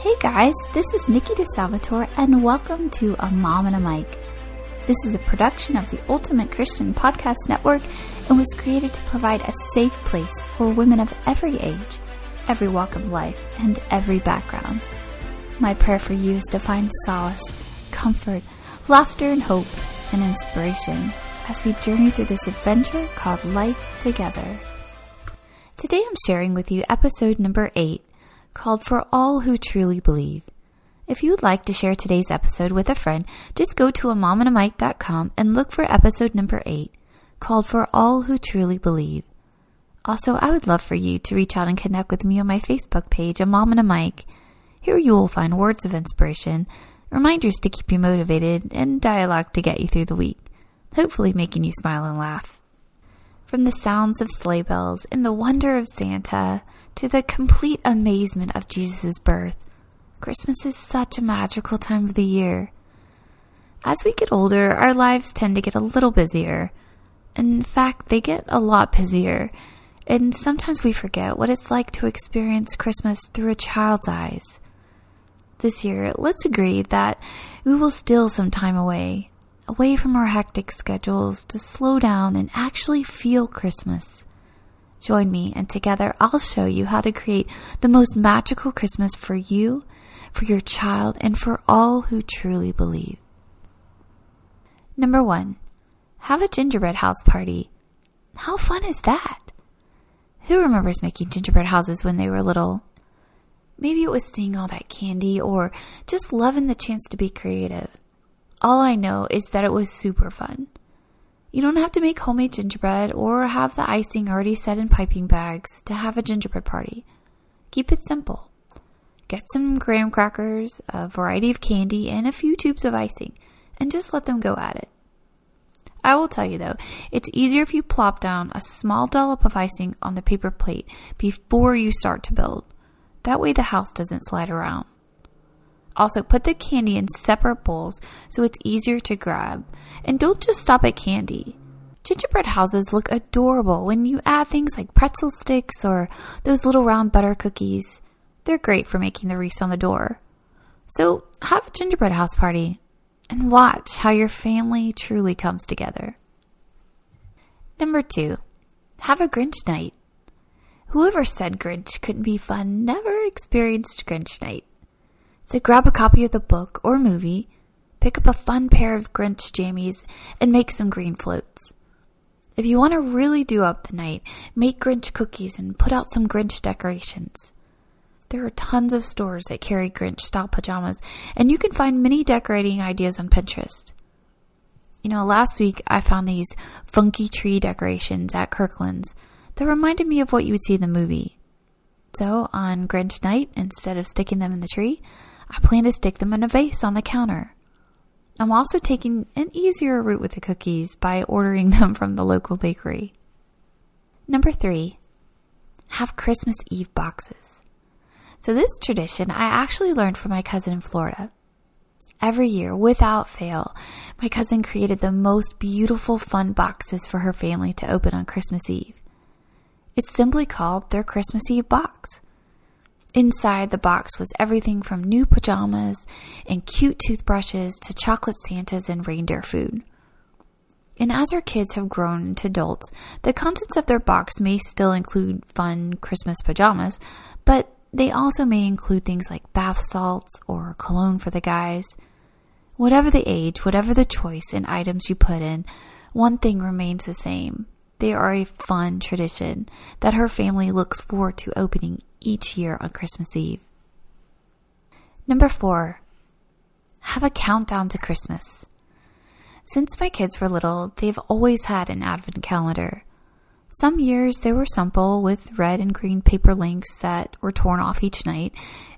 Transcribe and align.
Hey 0.00 0.16
guys, 0.18 0.54
this 0.72 0.86
is 0.94 1.08
Nikki 1.10 1.34
DeSalvatore 1.34 2.08
and 2.16 2.42
welcome 2.42 2.88
to 2.88 3.14
A 3.18 3.30
Mom 3.30 3.66
and 3.66 3.76
a 3.76 3.80
Mic. 3.80 4.10
This 4.86 4.96
is 5.06 5.14
a 5.14 5.18
production 5.18 5.76
of 5.76 5.90
the 5.90 6.00
Ultimate 6.08 6.50
Christian 6.50 6.94
Podcast 6.94 7.36
Network 7.50 7.82
and 8.30 8.38
was 8.38 8.46
created 8.56 8.94
to 8.94 9.00
provide 9.02 9.42
a 9.42 9.52
safe 9.74 9.92
place 10.06 10.32
for 10.56 10.70
women 10.70 11.00
of 11.00 11.12
every 11.26 11.58
age, 11.58 11.98
every 12.48 12.66
walk 12.68 12.96
of 12.96 13.12
life, 13.12 13.46
and 13.58 13.78
every 13.90 14.20
background. 14.20 14.80
My 15.58 15.74
prayer 15.74 15.98
for 15.98 16.14
you 16.14 16.36
is 16.36 16.44
to 16.50 16.58
find 16.58 16.90
solace, 17.04 17.42
comfort, 17.90 18.42
laughter, 18.88 19.26
and 19.26 19.42
hope, 19.42 19.68
and 20.14 20.22
inspiration 20.22 21.12
as 21.46 21.62
we 21.62 21.74
journey 21.74 22.08
through 22.08 22.24
this 22.24 22.48
adventure 22.48 23.06
called 23.16 23.44
life 23.44 23.98
together. 24.00 24.58
Today 25.76 26.02
I'm 26.02 26.16
sharing 26.26 26.54
with 26.54 26.70
you 26.70 26.84
episode 26.88 27.38
number 27.38 27.70
8 27.76 28.02
called 28.54 28.84
For 28.84 29.06
All 29.12 29.40
Who 29.40 29.56
Truly 29.56 30.00
Believe. 30.00 30.42
If 31.06 31.22
you 31.22 31.30
would 31.30 31.42
like 31.42 31.64
to 31.64 31.72
share 31.72 31.94
today's 31.94 32.30
episode 32.30 32.72
with 32.72 32.88
a 32.88 32.94
friend, 32.94 33.24
just 33.54 33.76
go 33.76 33.90
to 33.90 34.10
a 34.10 34.14
momandamic.com 34.14 35.32
and 35.36 35.54
look 35.54 35.72
for 35.72 35.90
episode 35.90 36.34
number 36.34 36.62
8 36.66 36.92
called 37.40 37.66
For 37.66 37.88
All 37.92 38.22
Who 38.22 38.38
Truly 38.38 38.78
Believe. 38.78 39.24
Also, 40.04 40.36
I 40.36 40.50
would 40.50 40.66
love 40.66 40.82
for 40.82 40.94
you 40.94 41.18
to 41.18 41.34
reach 41.34 41.56
out 41.56 41.68
and 41.68 41.76
connect 41.76 42.10
with 42.10 42.24
me 42.24 42.38
on 42.38 42.46
my 42.46 42.58
Facebook 42.58 43.10
page, 43.10 43.40
A 43.40 43.46
Mom 43.46 43.70
and 43.70 43.80
a 43.80 43.82
Mic. 43.82 44.24
Here 44.80 44.98
you 44.98 45.12
will 45.12 45.28
find 45.28 45.58
words 45.58 45.84
of 45.84 45.94
inspiration, 45.94 46.66
reminders 47.10 47.56
to 47.62 47.70
keep 47.70 47.90
you 47.90 47.98
motivated, 47.98 48.72
and 48.72 49.00
dialogue 49.00 49.52
to 49.54 49.62
get 49.62 49.80
you 49.80 49.88
through 49.88 50.06
the 50.06 50.14
week, 50.14 50.38
hopefully 50.94 51.32
making 51.32 51.64
you 51.64 51.72
smile 51.72 52.04
and 52.04 52.16
laugh. 52.16 52.60
From 53.46 53.64
the 53.64 53.72
sounds 53.72 54.20
of 54.20 54.30
sleigh 54.30 54.62
bells 54.62 55.06
and 55.10 55.24
the 55.24 55.32
wonder 55.32 55.76
of 55.76 55.88
Santa 55.88 56.62
to 56.96 57.08
the 57.08 57.22
complete 57.22 57.80
amazement 57.84 58.54
of 58.54 58.68
Jesus' 58.68 59.18
birth, 59.18 59.56
Christmas 60.20 60.66
is 60.66 60.76
such 60.76 61.16
a 61.16 61.24
magical 61.24 61.78
time 61.78 62.04
of 62.04 62.14
the 62.14 62.24
year. 62.24 62.72
As 63.84 64.04
we 64.04 64.12
get 64.12 64.30
older, 64.30 64.70
our 64.72 64.92
lives 64.92 65.32
tend 65.32 65.54
to 65.54 65.62
get 65.62 65.74
a 65.74 65.80
little 65.80 66.10
busier. 66.10 66.70
In 67.34 67.62
fact, 67.62 68.08
they 68.08 68.20
get 68.20 68.44
a 68.48 68.60
lot 68.60 68.92
busier. 68.92 69.50
And 70.06 70.34
sometimes 70.34 70.84
we 70.84 70.92
forget 70.92 71.38
what 71.38 71.48
it's 71.48 71.70
like 71.70 71.90
to 71.92 72.06
experience 72.06 72.76
Christmas 72.76 73.28
through 73.28 73.50
a 73.50 73.54
child's 73.54 74.08
eyes. 74.08 74.60
This 75.58 75.84
year, 75.84 76.12
let's 76.16 76.44
agree 76.44 76.82
that 76.82 77.22
we 77.64 77.74
will 77.74 77.90
steal 77.90 78.28
some 78.28 78.50
time 78.50 78.76
away, 78.76 79.30
away 79.68 79.96
from 79.96 80.16
our 80.16 80.26
hectic 80.26 80.70
schedules 80.70 81.44
to 81.46 81.58
slow 81.58 81.98
down 81.98 82.36
and 82.36 82.50
actually 82.54 83.04
feel 83.04 83.46
Christmas. 83.46 84.24
Join 85.00 85.30
me, 85.30 85.52
and 85.56 85.68
together 85.68 86.14
I'll 86.20 86.38
show 86.38 86.66
you 86.66 86.84
how 86.84 87.00
to 87.00 87.10
create 87.10 87.48
the 87.80 87.88
most 87.88 88.16
magical 88.16 88.70
Christmas 88.70 89.14
for 89.14 89.34
you, 89.34 89.84
for 90.30 90.44
your 90.44 90.60
child, 90.60 91.16
and 91.20 91.38
for 91.38 91.60
all 91.66 92.02
who 92.02 92.20
truly 92.20 92.70
believe. 92.70 93.16
Number 94.96 95.22
one, 95.22 95.56
have 96.20 96.42
a 96.42 96.48
gingerbread 96.48 96.96
house 96.96 97.22
party. 97.24 97.70
How 98.36 98.58
fun 98.58 98.84
is 98.84 99.00
that? 99.02 99.52
Who 100.42 100.60
remembers 100.60 101.02
making 101.02 101.30
gingerbread 101.30 101.66
houses 101.66 102.04
when 102.04 102.18
they 102.18 102.28
were 102.28 102.42
little? 102.42 102.82
Maybe 103.78 104.02
it 104.02 104.10
was 104.10 104.24
seeing 104.24 104.56
all 104.56 104.68
that 104.68 104.90
candy 104.90 105.40
or 105.40 105.72
just 106.06 106.32
loving 106.32 106.66
the 106.66 106.74
chance 106.74 107.04
to 107.10 107.16
be 107.16 107.30
creative. 107.30 107.88
All 108.60 108.82
I 108.82 108.94
know 108.94 109.26
is 109.30 109.44
that 109.52 109.64
it 109.64 109.72
was 109.72 109.88
super 109.88 110.30
fun. 110.30 110.66
You 111.52 111.62
don't 111.62 111.76
have 111.76 111.90
to 111.92 112.00
make 112.00 112.18
homemade 112.20 112.52
gingerbread 112.52 113.12
or 113.12 113.46
have 113.46 113.74
the 113.74 113.88
icing 113.90 114.28
already 114.28 114.54
set 114.54 114.78
in 114.78 114.88
piping 114.88 115.26
bags 115.26 115.82
to 115.82 115.94
have 115.94 116.16
a 116.16 116.22
gingerbread 116.22 116.64
party. 116.64 117.04
Keep 117.72 117.90
it 117.90 118.06
simple. 118.06 118.50
Get 119.26 119.42
some 119.52 119.78
graham 119.78 120.10
crackers, 120.10 120.80
a 120.88 121.08
variety 121.08 121.50
of 121.50 121.60
candy, 121.60 122.08
and 122.08 122.26
a 122.26 122.32
few 122.32 122.54
tubes 122.56 122.84
of 122.84 122.94
icing, 122.94 123.32
and 123.78 123.90
just 123.90 124.12
let 124.12 124.26
them 124.26 124.40
go 124.40 124.54
at 124.56 124.76
it. 124.76 124.88
I 126.02 126.14
will 126.14 126.28
tell 126.28 126.46
you 126.46 126.58
though, 126.58 126.76
it's 127.10 127.28
easier 127.32 127.62
if 127.62 127.74
you 127.74 127.82
plop 127.82 128.20
down 128.20 128.50
a 128.54 128.60
small 128.60 129.06
dollop 129.06 129.44
of 129.44 129.56
icing 129.56 129.96
on 130.00 130.14
the 130.14 130.22
paper 130.22 130.50
plate 130.50 130.88
before 131.18 131.76
you 131.76 131.92
start 131.92 132.22
to 132.24 132.32
build. 132.32 132.64
That 133.24 133.40
way 133.40 133.52
the 133.52 133.62
house 133.62 133.92
doesn't 133.92 134.24
slide 134.24 134.50
around. 134.50 134.86
Also, 136.00 136.22
put 136.22 136.44
the 136.44 136.54
candy 136.54 136.96
in 136.96 137.06
separate 137.08 137.62
bowls 137.62 138.00
so 138.30 138.42
it's 138.42 138.58
easier 138.64 138.98
to 139.00 139.14
grab. 139.14 139.66
And 140.02 140.18
don't 140.18 140.40
just 140.40 140.58
stop 140.58 140.82
at 140.82 140.96
candy. 140.96 141.58
Gingerbread 142.04 142.46
houses 142.46 142.94
look 142.94 143.12
adorable 143.12 143.84
when 143.84 144.06
you 144.06 144.18
add 144.24 144.48
things 144.48 144.78
like 144.78 144.94
pretzel 144.94 145.30
sticks 145.30 145.84
or 145.84 146.08
those 146.44 146.64
little 146.64 146.84
round 146.84 147.12
butter 147.12 147.34
cookies. 147.34 148.00
They're 148.44 148.56
great 148.56 148.86
for 148.86 148.98
making 148.98 149.28
the 149.28 149.36
wreaths 149.36 149.60
on 149.60 149.68
the 149.68 149.76
door. 149.76 150.20
So, 150.86 151.24
have 151.42 151.66
a 151.66 151.70
gingerbread 151.70 152.12
house 152.12 152.34
party 152.34 152.80
and 153.28 153.52
watch 153.52 153.98
how 153.98 154.08
your 154.08 154.30
family 154.30 154.94
truly 154.94 155.34
comes 155.34 155.66
together. 155.66 156.16
Number 157.78 158.00
two, 158.00 158.38
have 159.00 159.20
a 159.20 159.28
Grinch 159.28 159.68
night. 159.68 159.92
Whoever 160.88 161.26
said 161.26 161.58
Grinch 161.60 162.00
couldn't 162.00 162.22
be 162.22 162.38
fun 162.38 162.86
never 162.86 163.20
experienced 163.26 164.06
Grinch 164.06 164.40
night. 164.40 164.64
So 165.50 165.58
grab 165.58 165.84
a 165.84 165.90
copy 165.90 166.24
of 166.24 166.30
the 166.30 166.38
book 166.38 166.80
or 166.84 166.96
movie, 166.96 167.48
pick 167.98 168.16
up 168.16 168.28
a 168.28 168.32
fun 168.32 168.68
pair 168.68 168.94
of 168.94 169.12
Grinch 169.12 169.50
jammies, 169.50 170.04
and 170.40 170.52
make 170.52 170.70
some 170.70 170.90
green 170.90 171.16
floats. 171.16 171.72
If 172.56 172.66
you 172.66 172.78
want 172.78 172.92
to 172.92 173.00
really 173.00 173.42
do 173.42 173.64
up 173.64 173.88
the 173.88 173.96
night, 173.96 174.22
make 174.54 174.78
Grinch 174.78 175.12
cookies 175.12 175.58
and 175.58 175.76
put 175.76 175.90
out 175.90 176.12
some 176.12 176.28
Grinch 176.28 176.62
decorations. 176.62 177.50
There 178.28 178.46
are 178.46 178.50
tons 178.50 178.92
of 178.92 179.04
stores 179.04 179.46
that 179.48 179.60
carry 179.60 179.90
Grinch 179.90 180.20
style 180.20 180.46
pajamas, 180.46 181.00
and 181.34 181.50
you 181.50 181.58
can 181.58 181.72
find 181.72 182.00
many 182.00 182.22
decorating 182.22 182.80
ideas 182.80 183.18
on 183.18 183.28
Pinterest. 183.28 183.92
You 185.02 185.10
know, 185.10 185.24
last 185.24 185.58
week 185.58 185.82
I 185.88 186.00
found 186.00 186.28
these 186.28 186.54
funky 186.86 187.28
tree 187.28 187.58
decorations 187.58 188.36
at 188.36 188.52
Kirkland's 188.52 189.16
that 189.56 189.66
reminded 189.66 190.06
me 190.06 190.20
of 190.20 190.32
what 190.32 190.44
you 190.44 190.52
would 190.52 190.62
see 190.62 190.74
in 190.74 190.80
the 190.80 190.86
movie. 190.86 191.38
So, 192.14 192.48
on 192.52 192.86
Grinch 192.86 193.24
night, 193.24 193.50
instead 193.56 193.96
of 193.96 194.06
sticking 194.06 194.38
them 194.38 194.52
in 194.52 194.60
the 194.60 194.68
tree, 194.68 195.00
I 195.50 195.58
plan 195.60 195.84
to 195.84 195.92
stick 195.92 196.18
them 196.18 196.32
in 196.32 196.42
a 196.42 196.48
vase 196.48 196.84
on 196.84 196.94
the 196.94 197.02
counter. 197.02 197.54
I'm 198.38 198.52
also 198.52 198.78
taking 198.78 199.26
an 199.36 199.50
easier 199.52 200.02
route 200.02 200.20
with 200.20 200.32
the 200.32 200.40
cookies 200.40 200.96
by 200.96 201.24
ordering 201.24 201.70
them 201.78 201.94
from 201.94 202.16
the 202.16 202.24
local 202.24 202.56
bakery. 202.56 203.12
Number 204.28 204.52
three, 204.52 204.98
have 205.90 206.16
Christmas 206.16 206.56
Eve 206.70 206.92
boxes. 206.94 207.62
So, 208.38 208.54
this 208.54 208.78
tradition 208.78 209.30
I 209.30 209.44
actually 209.44 209.92
learned 209.92 210.16
from 210.16 210.30
my 210.30 210.40
cousin 210.40 210.72
in 210.72 210.80
Florida. 210.80 211.30
Every 212.22 212.48
year, 212.48 212.76
without 212.76 213.28
fail, 213.28 213.74
my 214.22 214.28
cousin 214.28 214.62
created 214.62 215.00
the 215.00 215.12
most 215.12 215.58
beautiful, 215.58 216.16
fun 216.16 216.52
boxes 216.52 217.06
for 217.06 217.18
her 217.18 217.32
family 217.32 217.72
to 217.74 217.90
open 217.90 218.14
on 218.14 218.24
Christmas 218.24 218.70
Eve. 218.70 219.00
It's 219.96 220.10
simply 220.10 220.46
called 220.46 220.90
their 220.90 221.02
Christmas 221.02 221.50
Eve 221.50 221.68
box. 221.68 222.20
Inside 223.12 223.70
the 223.70 223.78
box 223.78 224.18
was 224.20 224.32
everything 224.38 224.82
from 224.82 225.02
new 225.02 225.26
pajamas 225.26 226.06
and 226.46 226.64
cute 226.64 226.98
toothbrushes 226.98 227.74
to 227.82 227.94
chocolate 227.94 228.36
Santas 228.36 228.88
and 228.88 229.06
reindeer 229.06 229.42
food. 229.42 229.82
And 230.96 231.10
as 231.10 231.32
our 231.32 231.40
kids 231.40 231.74
have 231.74 231.88
grown 231.88 232.28
into 232.28 232.46
adults, 232.46 232.92
the 233.22 233.32
contents 233.32 233.76
of 233.76 233.86
their 233.86 233.98
box 233.98 234.38
may 234.38 234.58
still 234.58 234.92
include 234.92 235.44
fun 235.46 235.94
Christmas 235.94 236.40
pajamas, 236.42 237.00
but 237.44 237.74
they 237.92 238.12
also 238.12 238.44
may 238.44 238.66
include 238.66 239.04
things 239.04 239.30
like 239.30 239.52
bath 239.52 239.80
salts 239.80 240.38
or 240.46 240.76
cologne 240.78 241.18
for 241.18 241.30
the 241.30 241.40
guys. 241.40 241.96
Whatever 242.76 243.10
the 243.10 243.24
age, 243.26 243.64
whatever 243.64 243.92
the 243.92 244.04
choice 244.04 244.52
in 244.52 244.66
items 244.66 245.08
you 245.08 245.16
put 245.16 245.42
in, 245.42 245.64
one 246.12 246.38
thing 246.38 246.60
remains 246.60 247.06
the 247.06 247.14
same. 247.14 247.66
They 247.98 248.12
are 248.12 248.32
a 248.32 248.44
fun 248.44 249.00
tradition 249.00 249.68
that 250.00 250.14
her 250.14 250.28
family 250.28 250.70
looks 250.70 251.00
forward 251.00 251.38
to 251.38 251.58
opening 251.58 252.02
each 252.20 252.56
year 252.56 252.76
on 252.80 252.90
Christmas 252.90 253.36
Eve. 253.36 253.60
Number 255.26 255.48
four, 255.48 256.00
have 257.00 257.22
a 257.22 257.30
countdown 257.30 257.88
to 257.88 257.98
Christmas. 257.98 258.66
Since 259.72 260.00
my 260.00 260.08
kids 260.08 260.40
were 260.40 260.48
little, 260.48 260.92
they've 260.96 261.18
always 261.28 261.64
had 261.64 261.88
an 261.88 262.02
advent 262.02 262.42
calendar. 262.42 263.04
Some 263.68 264.00
years 264.00 264.40
they 264.40 264.52
were 264.52 264.66
simple 264.66 265.22
with 265.22 265.56
red 265.58 265.80
and 265.80 265.94
green 265.94 266.22
paper 266.22 266.54
links 266.54 266.98
that 266.98 267.36
were 267.40 267.52
torn 267.52 267.80
off 267.80 268.02
each 268.02 268.26
night, 268.26 268.52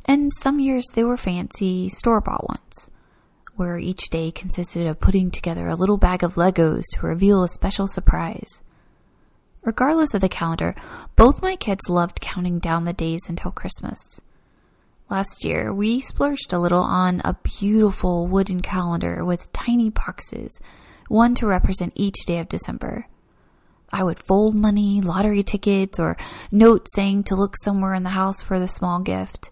and 0.06 0.32
some 0.32 0.58
years 0.58 0.86
they 0.94 1.04
were 1.04 1.16
fancy 1.16 1.88
store 1.88 2.20
bought 2.20 2.48
ones, 2.48 2.90
where 3.54 3.78
each 3.78 4.08
day 4.10 4.30
consisted 4.30 4.86
of 4.86 4.98
putting 4.98 5.30
together 5.30 5.68
a 5.68 5.76
little 5.76 5.98
bag 5.98 6.24
of 6.24 6.34
Legos 6.34 6.84
to 6.92 7.06
reveal 7.06 7.42
a 7.42 7.48
special 7.48 7.86
surprise. 7.86 8.62
Regardless 9.62 10.12
of 10.12 10.20
the 10.20 10.28
calendar, 10.28 10.74
both 11.14 11.42
my 11.42 11.54
kids 11.54 11.88
loved 11.88 12.20
counting 12.20 12.58
down 12.58 12.84
the 12.84 12.92
days 12.92 13.28
until 13.28 13.52
Christmas. 13.52 14.20
Last 15.08 15.44
year, 15.44 15.72
we 15.72 16.00
splurged 16.00 16.52
a 16.52 16.58
little 16.58 16.82
on 16.82 17.20
a 17.24 17.36
beautiful 17.42 18.26
wooden 18.26 18.60
calendar 18.60 19.24
with 19.24 19.52
tiny 19.52 19.90
boxes, 19.90 20.60
one 21.08 21.34
to 21.36 21.46
represent 21.46 21.92
each 21.94 22.24
day 22.26 22.38
of 22.38 22.48
December. 22.48 23.06
I 23.92 24.02
would 24.02 24.18
fold 24.18 24.54
money, 24.54 25.00
lottery 25.00 25.42
tickets, 25.42 25.98
or 25.98 26.16
notes 26.50 26.90
saying 26.94 27.24
to 27.24 27.36
look 27.36 27.54
somewhere 27.62 27.94
in 27.94 28.02
the 28.02 28.10
house 28.10 28.42
for 28.42 28.58
the 28.58 28.66
small 28.66 29.00
gift. 29.00 29.50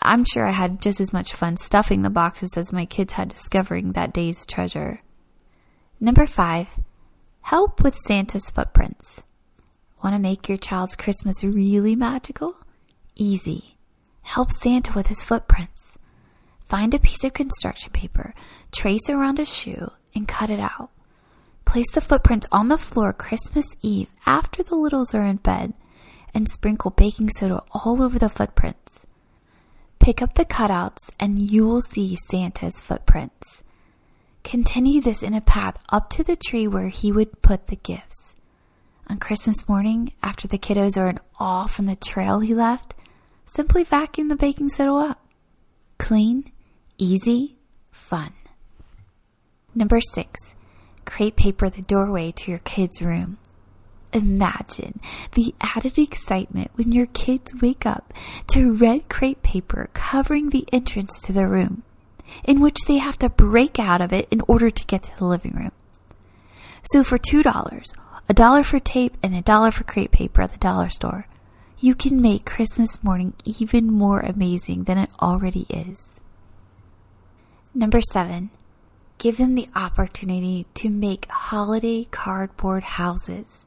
I'm 0.00 0.24
sure 0.24 0.46
I 0.46 0.52
had 0.52 0.80
just 0.80 1.00
as 1.00 1.12
much 1.12 1.34
fun 1.34 1.56
stuffing 1.56 2.02
the 2.02 2.08
boxes 2.08 2.56
as 2.56 2.72
my 2.72 2.86
kids 2.86 3.14
had 3.14 3.28
discovering 3.28 3.92
that 3.92 4.14
day's 4.14 4.46
treasure. 4.46 5.00
Number 6.00 6.24
five, 6.24 6.78
help 7.42 7.82
with 7.82 7.94
Santa's 7.96 8.50
footprints. 8.50 9.22
Want 10.02 10.14
to 10.14 10.20
make 10.20 10.48
your 10.48 10.58
child's 10.58 10.96
Christmas 10.96 11.44
really 11.44 11.94
magical? 11.94 12.56
Easy. 13.14 13.76
Help 14.22 14.50
Santa 14.50 14.92
with 14.94 15.08
his 15.08 15.22
footprints. 15.22 15.98
Find 16.66 16.94
a 16.94 16.98
piece 16.98 17.22
of 17.24 17.34
construction 17.34 17.92
paper, 17.92 18.34
trace 18.72 19.10
around 19.10 19.38
a 19.38 19.44
shoe, 19.44 19.90
and 20.14 20.26
cut 20.26 20.50
it 20.50 20.60
out. 20.60 20.90
Place 21.64 21.90
the 21.92 22.00
footprints 22.00 22.46
on 22.50 22.68
the 22.68 22.78
floor 22.78 23.12
Christmas 23.12 23.66
Eve 23.82 24.08
after 24.26 24.62
the 24.62 24.74
littles 24.74 25.14
are 25.14 25.24
in 25.24 25.36
bed 25.36 25.74
and 26.34 26.48
sprinkle 26.48 26.90
baking 26.90 27.30
soda 27.30 27.62
all 27.72 28.02
over 28.02 28.18
the 28.18 28.28
footprints. 28.28 29.06
Pick 29.98 30.20
up 30.22 30.34
the 30.34 30.44
cutouts 30.44 31.12
and 31.20 31.38
you 31.38 31.66
will 31.66 31.80
see 31.80 32.16
Santa's 32.16 32.80
footprints. 32.80 33.62
Continue 34.42 35.00
this 35.00 35.22
in 35.22 35.34
a 35.34 35.40
path 35.40 35.76
up 35.88 36.10
to 36.10 36.22
the 36.22 36.36
tree 36.36 36.66
where 36.66 36.88
he 36.88 37.12
would 37.12 37.42
put 37.42 37.68
the 37.68 37.76
gifts. 37.76 38.36
On 39.08 39.18
Christmas 39.18 39.68
morning, 39.68 40.12
after 40.22 40.48
the 40.48 40.58
kiddos 40.58 40.96
are 40.96 41.08
in 41.08 41.18
awe 41.38 41.66
from 41.66 41.86
the 41.86 41.96
trail 41.96 42.40
he 42.40 42.54
left, 42.54 42.94
simply 43.46 43.84
vacuum 43.84 44.28
the 44.28 44.36
baking 44.36 44.68
soda 44.68 45.10
up. 45.10 45.26
Clean, 45.98 46.50
easy, 46.98 47.56
fun. 47.90 48.32
Number 49.74 50.00
six, 50.00 50.54
crepe 51.04 51.36
paper 51.36 51.68
the 51.70 51.82
doorway 51.82 52.32
to 52.32 52.50
your 52.50 52.60
kid's 52.60 53.00
room. 53.00 53.38
Imagine 54.12 55.00
the 55.32 55.54
added 55.60 55.98
excitement 55.98 56.70
when 56.74 56.92
your 56.92 57.06
kids 57.06 57.54
wake 57.62 57.86
up 57.86 58.12
to 58.48 58.74
red 58.74 59.08
crepe 59.08 59.42
paper 59.42 59.88
covering 59.94 60.50
the 60.50 60.66
entrance 60.72 61.22
to 61.22 61.32
their 61.32 61.48
room, 61.48 61.82
in 62.44 62.60
which 62.60 62.78
they 62.86 62.98
have 62.98 63.18
to 63.18 63.28
break 63.28 63.78
out 63.78 64.00
of 64.00 64.12
it 64.12 64.28
in 64.30 64.42
order 64.48 64.70
to 64.70 64.86
get 64.86 65.02
to 65.04 65.18
the 65.18 65.24
living 65.24 65.52
room. 65.52 65.72
So 66.92 67.04
for 67.04 67.18
$2, 67.18 67.94
a 68.28 68.34
dollar 68.34 68.62
for 68.62 68.78
tape 68.78 69.16
and 69.22 69.34
a 69.34 69.42
dollar 69.42 69.70
for 69.70 69.84
crepe 69.84 70.12
paper 70.12 70.42
at 70.42 70.52
the 70.52 70.58
dollar 70.58 70.88
store, 70.88 71.26
you 71.78 71.94
can 71.94 72.20
make 72.20 72.46
Christmas 72.46 73.02
morning 73.02 73.34
even 73.44 73.92
more 73.92 74.20
amazing 74.20 74.84
than 74.84 74.98
it 74.98 75.10
already 75.20 75.66
is. 75.68 76.20
Number 77.74 78.00
seven, 78.00 78.50
give 79.18 79.36
them 79.36 79.54
the 79.54 79.68
opportunity 79.74 80.66
to 80.74 80.90
make 80.90 81.26
holiday 81.28 82.04
cardboard 82.04 82.84
houses. 82.84 83.64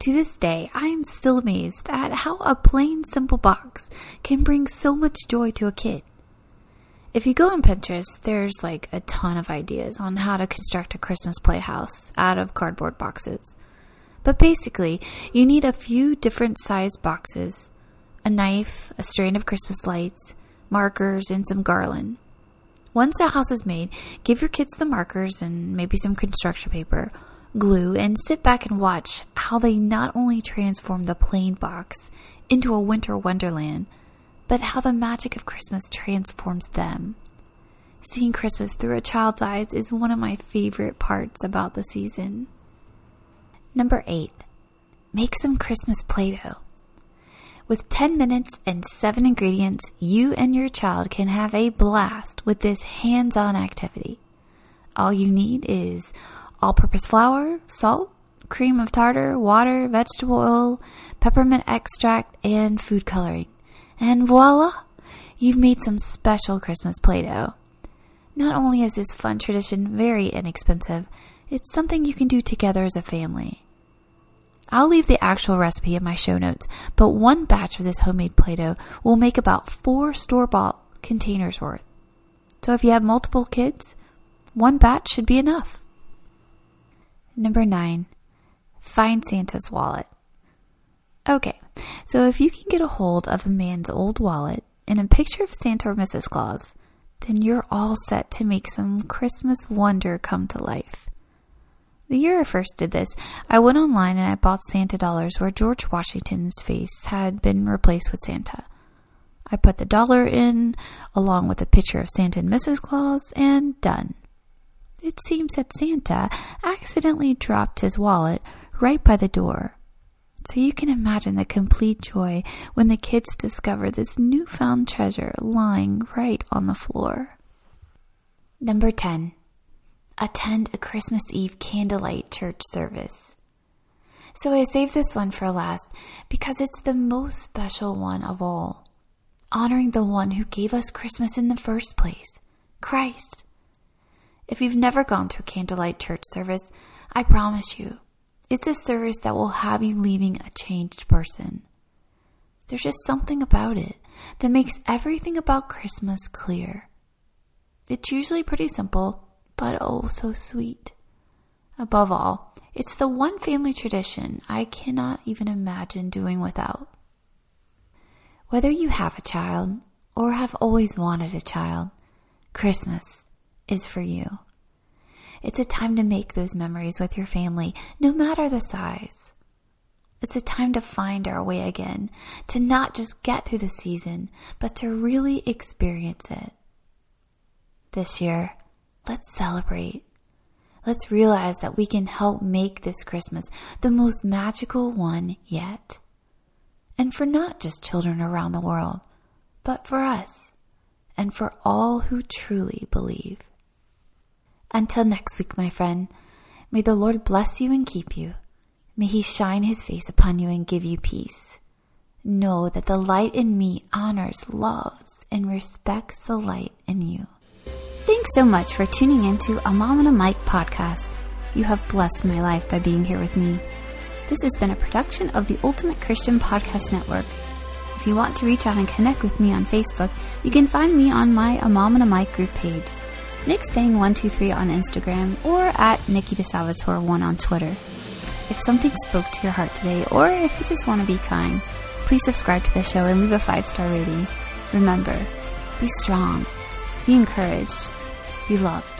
To 0.00 0.12
this 0.12 0.36
day, 0.36 0.70
I 0.74 0.86
am 0.86 1.02
still 1.02 1.38
amazed 1.38 1.88
at 1.90 2.12
how 2.12 2.36
a 2.36 2.54
plain, 2.54 3.02
simple 3.04 3.38
box 3.38 3.90
can 4.22 4.44
bring 4.44 4.68
so 4.68 4.94
much 4.94 5.16
joy 5.28 5.50
to 5.52 5.66
a 5.66 5.72
kid. 5.72 6.02
If 7.14 7.26
you 7.26 7.32
go 7.32 7.48
on 7.48 7.62
Pinterest, 7.62 8.20
there's 8.20 8.62
like 8.62 8.88
a 8.92 9.00
ton 9.00 9.38
of 9.38 9.48
ideas 9.48 9.98
on 9.98 10.16
how 10.16 10.36
to 10.36 10.46
construct 10.46 10.94
a 10.94 10.98
Christmas 10.98 11.38
playhouse 11.38 12.12
out 12.18 12.36
of 12.36 12.52
cardboard 12.52 12.98
boxes. 12.98 13.56
But 14.24 14.38
basically, 14.38 15.00
you 15.32 15.46
need 15.46 15.64
a 15.64 15.72
few 15.72 16.14
different 16.14 16.58
sized 16.60 17.00
boxes, 17.00 17.70
a 18.26 18.30
knife, 18.30 18.92
a 18.98 19.02
strand 19.02 19.36
of 19.36 19.46
Christmas 19.46 19.86
lights, 19.86 20.34
markers, 20.68 21.30
and 21.30 21.46
some 21.46 21.62
garland. 21.62 22.18
Once 22.92 23.16
the 23.16 23.28
house 23.28 23.50
is 23.50 23.64
made, 23.64 23.88
give 24.22 24.42
your 24.42 24.50
kids 24.50 24.76
the 24.76 24.84
markers 24.84 25.40
and 25.40 25.74
maybe 25.74 25.96
some 25.96 26.14
construction 26.14 26.70
paper 26.70 27.10
glue 27.56 27.96
and 27.96 28.18
sit 28.20 28.42
back 28.42 28.66
and 28.66 28.78
watch 28.78 29.22
how 29.34 29.58
they 29.58 29.78
not 29.78 30.14
only 30.14 30.42
transform 30.42 31.04
the 31.04 31.14
plain 31.14 31.54
box 31.54 32.10
into 32.50 32.74
a 32.74 32.80
winter 32.80 33.16
wonderland, 33.16 33.86
but 34.48 34.60
how 34.60 34.80
the 34.80 34.92
magic 34.92 35.36
of 35.36 35.46
Christmas 35.46 35.88
transforms 35.90 36.68
them. 36.68 37.14
Seeing 38.00 38.32
Christmas 38.32 38.74
through 38.74 38.96
a 38.96 39.02
child's 39.02 39.42
eyes 39.42 39.74
is 39.74 39.92
one 39.92 40.10
of 40.10 40.18
my 40.18 40.36
favorite 40.36 40.98
parts 40.98 41.44
about 41.44 41.74
the 41.74 41.82
season. 41.82 42.46
Number 43.74 44.02
8. 44.06 44.32
Make 45.12 45.34
some 45.40 45.58
Christmas 45.58 46.02
Play 46.02 46.32
Doh. 46.42 46.56
With 47.66 47.88
10 47.90 48.16
minutes 48.16 48.58
and 48.64 48.82
7 48.84 49.26
ingredients, 49.26 49.84
you 49.98 50.32
and 50.32 50.56
your 50.56 50.70
child 50.70 51.10
can 51.10 51.28
have 51.28 51.54
a 51.54 51.68
blast 51.68 52.46
with 52.46 52.60
this 52.60 52.82
hands 52.82 53.36
on 53.36 53.56
activity. 53.56 54.18
All 54.96 55.12
you 55.12 55.28
need 55.28 55.66
is 55.68 56.14
all 56.62 56.72
purpose 56.72 57.04
flour, 57.06 57.60
salt, 57.68 58.10
cream 58.48 58.80
of 58.80 58.90
tartar, 58.90 59.38
water, 59.38 59.86
vegetable 59.86 60.38
oil, 60.38 60.80
peppermint 61.20 61.64
extract, 61.66 62.36
and 62.42 62.80
food 62.80 63.04
coloring. 63.04 63.46
And 64.00 64.26
voila! 64.26 64.72
You've 65.38 65.56
made 65.56 65.82
some 65.82 65.98
special 65.98 66.60
Christmas 66.60 66.98
Play 66.98 67.22
Doh. 67.22 67.54
Not 68.36 68.56
only 68.56 68.82
is 68.82 68.94
this 68.94 69.12
fun 69.12 69.38
tradition 69.38 69.96
very 69.96 70.28
inexpensive, 70.28 71.06
it's 71.50 71.72
something 71.72 72.04
you 72.04 72.14
can 72.14 72.28
do 72.28 72.40
together 72.40 72.84
as 72.84 72.96
a 72.96 73.02
family. 73.02 73.62
I'll 74.70 74.88
leave 74.88 75.06
the 75.06 75.22
actual 75.22 75.58
recipe 75.58 75.96
in 75.96 76.04
my 76.04 76.14
show 76.14 76.38
notes, 76.38 76.66
but 76.94 77.08
one 77.08 77.46
batch 77.46 77.78
of 77.78 77.84
this 77.84 78.00
homemade 78.00 78.36
Play 78.36 78.56
Doh 78.56 78.76
will 79.02 79.16
make 79.16 79.38
about 79.38 79.70
four 79.70 80.12
store 80.12 80.46
bought 80.46 80.78
containers 81.02 81.60
worth. 81.60 81.82
So 82.62 82.74
if 82.74 82.84
you 82.84 82.90
have 82.90 83.02
multiple 83.02 83.46
kids, 83.46 83.96
one 84.54 84.76
batch 84.78 85.10
should 85.10 85.26
be 85.26 85.38
enough. 85.38 85.80
Number 87.34 87.64
nine, 87.64 88.06
find 88.80 89.24
Santa's 89.24 89.70
wallet. 89.70 90.06
Okay, 91.28 91.60
so 92.06 92.26
if 92.26 92.40
you 92.40 92.50
can 92.50 92.64
get 92.70 92.80
a 92.80 92.88
hold 92.88 93.28
of 93.28 93.44
a 93.44 93.50
man's 93.50 93.90
old 93.90 94.18
wallet 94.18 94.64
and 94.86 94.98
a 94.98 95.04
picture 95.04 95.44
of 95.44 95.52
Santa 95.52 95.90
or 95.90 95.94
Mrs. 95.94 96.24
Claus, 96.24 96.74
then 97.26 97.42
you're 97.42 97.66
all 97.70 97.96
set 98.06 98.30
to 98.32 98.44
make 98.44 98.66
some 98.66 99.02
Christmas 99.02 99.58
wonder 99.68 100.16
come 100.16 100.48
to 100.48 100.62
life. 100.62 101.06
The 102.08 102.16
year 102.16 102.40
I 102.40 102.44
first 102.44 102.78
did 102.78 102.92
this, 102.92 103.14
I 103.50 103.58
went 103.58 103.76
online 103.76 104.16
and 104.16 104.32
I 104.32 104.36
bought 104.36 104.64
Santa 104.64 104.96
dollars 104.96 105.38
where 105.38 105.50
George 105.50 105.90
Washington's 105.90 106.62
face 106.62 107.04
had 107.04 107.42
been 107.42 107.68
replaced 107.68 108.10
with 108.10 108.22
Santa. 108.22 108.64
I 109.50 109.56
put 109.56 109.76
the 109.76 109.84
dollar 109.84 110.26
in, 110.26 110.74
along 111.14 111.48
with 111.48 111.60
a 111.60 111.66
picture 111.66 112.00
of 112.00 112.08
Santa 112.08 112.40
and 112.40 112.48
Mrs. 112.48 112.80
Claus, 112.80 113.32
and 113.36 113.78
done. 113.82 114.14
It 115.02 115.20
seems 115.20 115.54
that 115.54 115.74
Santa 115.74 116.30
accidentally 116.64 117.34
dropped 117.34 117.80
his 117.80 117.98
wallet 117.98 118.40
right 118.80 119.04
by 119.04 119.16
the 119.16 119.28
door. 119.28 119.77
So 120.50 120.60
you 120.60 120.72
can 120.72 120.88
imagine 120.88 121.34
the 121.34 121.44
complete 121.44 122.00
joy 122.00 122.42
when 122.72 122.88
the 122.88 122.96
kids 122.96 123.36
discover 123.36 123.90
this 123.90 124.18
newfound 124.18 124.88
treasure 124.88 125.34
lying 125.42 126.08
right 126.16 126.42
on 126.50 126.66
the 126.66 126.74
floor. 126.74 127.36
Number 128.58 128.90
10. 128.90 129.32
Attend 130.16 130.70
a 130.72 130.78
Christmas 130.78 131.22
Eve 131.32 131.58
candlelight 131.58 132.30
church 132.30 132.62
service. 132.70 133.36
So 134.36 134.54
I 134.54 134.64
saved 134.64 134.94
this 134.94 135.14
one 135.14 135.32
for 135.32 135.50
last 135.50 135.86
because 136.30 136.62
it's 136.62 136.80
the 136.80 136.94
most 136.94 137.42
special 137.42 137.94
one 137.94 138.24
of 138.24 138.40
all, 138.40 138.86
honoring 139.52 139.90
the 139.90 140.04
one 140.04 140.30
who 140.30 140.44
gave 140.46 140.72
us 140.72 140.90
Christmas 140.90 141.36
in 141.36 141.48
the 141.48 141.56
first 141.56 141.98
place, 141.98 142.38
Christ. 142.80 143.44
If 144.46 144.62
you've 144.62 144.76
never 144.76 145.04
gone 145.04 145.28
to 145.28 145.40
a 145.40 145.42
candlelight 145.42 145.98
church 145.98 146.22
service, 146.32 146.72
I 147.12 147.22
promise 147.22 147.78
you, 147.78 147.98
it's 148.50 148.66
a 148.66 148.74
service 148.74 149.18
that 149.20 149.34
will 149.34 149.48
have 149.48 149.82
you 149.82 150.00
leaving 150.00 150.40
a 150.40 150.50
changed 150.50 151.06
person. 151.08 151.62
There's 152.68 152.82
just 152.82 153.04
something 153.06 153.42
about 153.42 153.76
it 153.76 153.96
that 154.38 154.50
makes 154.50 154.80
everything 154.86 155.36
about 155.36 155.68
Christmas 155.68 156.28
clear. 156.28 156.88
It's 157.88 158.12
usually 158.12 158.42
pretty 158.42 158.68
simple, 158.68 159.28
but 159.56 159.78
oh 159.80 160.08
so 160.08 160.32
sweet. 160.32 160.92
Above 161.78 162.12
all, 162.12 162.54
it's 162.74 162.94
the 162.94 163.08
one 163.08 163.38
family 163.38 163.72
tradition 163.72 164.40
I 164.48 164.64
cannot 164.64 165.20
even 165.24 165.48
imagine 165.48 166.10
doing 166.10 166.40
without. 166.40 166.88
Whether 168.48 168.70
you 168.70 168.88
have 168.88 169.18
a 169.18 169.22
child 169.22 169.80
or 170.14 170.32
have 170.32 170.54
always 170.56 170.96
wanted 170.96 171.34
a 171.34 171.40
child, 171.40 171.90
Christmas 172.52 173.26
is 173.66 173.84
for 173.84 174.00
you. 174.00 174.38
It's 175.42 175.58
a 175.58 175.64
time 175.64 175.96
to 175.96 176.02
make 176.02 176.32
those 176.32 176.54
memories 176.54 177.00
with 177.00 177.16
your 177.16 177.26
family, 177.26 177.74
no 178.00 178.12
matter 178.12 178.48
the 178.48 178.60
size. 178.60 179.32
It's 180.20 180.36
a 180.36 180.40
time 180.40 180.72
to 180.72 180.80
find 180.80 181.28
our 181.28 181.42
way 181.42 181.68
again, 181.68 182.10
to 182.48 182.58
not 182.58 182.94
just 182.94 183.22
get 183.22 183.44
through 183.44 183.58
the 183.58 183.68
season, 183.68 184.30
but 184.58 184.74
to 184.76 184.94
really 184.94 185.48
experience 185.48 186.30
it. 186.30 186.52
This 187.92 188.20
year, 188.20 188.54
let's 189.08 189.32
celebrate. 189.32 190.04
Let's 190.84 191.12
realize 191.12 191.58
that 191.58 191.76
we 191.76 191.86
can 191.86 192.06
help 192.06 192.42
make 192.42 192.82
this 192.82 193.04
Christmas 193.04 193.48
the 193.80 193.90
most 193.90 194.24
magical 194.24 194.90
one 194.90 195.36
yet. 195.46 195.98
And 196.96 197.14
for 197.14 197.26
not 197.26 197.60
just 197.60 197.84
children 197.84 198.20
around 198.20 198.52
the 198.52 198.60
world, 198.60 199.00
but 199.62 199.86
for 199.86 200.02
us, 200.02 200.52
and 201.16 201.32
for 201.32 201.54
all 201.64 202.00
who 202.00 202.22
truly 202.22 202.88
believe. 202.90 203.38
Until 204.72 205.04
next 205.04 205.38
week, 205.38 205.56
my 205.56 205.70
friend, 205.70 206.08
may 206.70 206.82
the 206.82 206.94
Lord 206.94 207.24
bless 207.24 207.60
you 207.60 207.72
and 207.72 207.86
keep 207.86 208.16
you. 208.16 208.34
May 208.96 209.06
he 209.06 209.22
shine 209.22 209.62
his 209.62 209.82
face 209.82 210.08
upon 210.08 210.38
you 210.38 210.48
and 210.48 210.66
give 210.66 210.84
you 210.84 210.98
peace. 210.98 211.58
Know 212.24 212.68
that 212.68 212.86
the 212.86 212.98
light 212.98 213.34
in 213.34 213.56
me 213.56 213.84
honors, 213.92 214.44
loves, 214.48 215.24
and 215.30 215.48
respects 215.48 216.18
the 216.26 216.36
light 216.36 216.72
in 216.86 217.00
you. 217.00 217.26
Thanks 218.04 218.30
so 218.34 218.44
much 218.44 218.74
for 218.74 218.86
tuning 218.86 219.24
into 219.24 219.66
a 219.66 219.72
Mom 219.72 220.00
and 220.00 220.08
a 220.08 220.12
Mic 220.12 220.36
podcast. 220.44 221.08
You 221.54 221.64
have 221.64 221.88
blessed 221.88 222.24
my 222.24 222.40
life 222.40 222.68
by 222.68 222.78
being 222.78 223.04
here 223.04 223.18
with 223.18 223.36
me. 223.36 223.60
This 224.28 224.38
has 224.42 224.52
been 224.60 224.70
a 224.70 224.76
production 224.76 225.30
of 225.30 225.46
the 225.46 225.58
Ultimate 225.64 226.00
Christian 226.00 226.38
Podcast 226.38 226.92
Network. 226.92 227.24
If 227.96 228.06
you 228.06 228.14
want 228.14 228.36
to 228.36 228.46
reach 228.46 228.66
out 228.66 228.76
and 228.76 228.86
connect 228.88 229.22
with 229.22 229.40
me 229.40 229.52
on 229.52 229.64
Facebook, 229.64 230.10
you 230.42 230.50
can 230.50 230.66
find 230.66 230.94
me 230.94 231.10
on 231.10 231.34
my 231.34 231.58
A 231.62 231.68
Mom 231.68 231.94
and 231.94 232.02
a 232.02 232.06
Mic 232.06 232.32
group 232.32 232.52
page, 232.54 232.86
Nick 233.48 233.62
Stang123 233.62 234.54
on 234.54 234.68
Instagram, 234.68 235.42
or 235.42 235.62
at 235.62 236.06
Nikki 236.06 236.36
DeSalvatore1 236.36 237.22
on 237.22 237.38
Twitter. 237.38 237.74
If 238.50 238.60
something 238.66 238.92
spoke 239.06 239.24
to 239.30 239.42
your 239.42 239.52
heart 239.52 239.74
today, 239.74 240.04
or 240.10 240.28
if 240.28 240.60
you 240.60 240.66
just 240.66 240.86
want 240.86 241.00
to 241.00 241.06
be 241.06 241.16
kind, 241.16 241.62
please 242.04 242.20
subscribe 242.26 242.62
to 242.64 242.74
the 242.74 242.82
show 242.82 243.06
and 243.06 243.22
leave 243.22 243.32
a 243.32 243.38
five 243.38 243.64
star 243.64 243.88
rating. 243.88 244.26
Remember, 244.74 245.18
be 245.80 245.88
strong, 246.02 246.44
be 247.06 247.14
encouraged, 247.14 247.90
be 248.48 248.58
loved. 248.58 248.97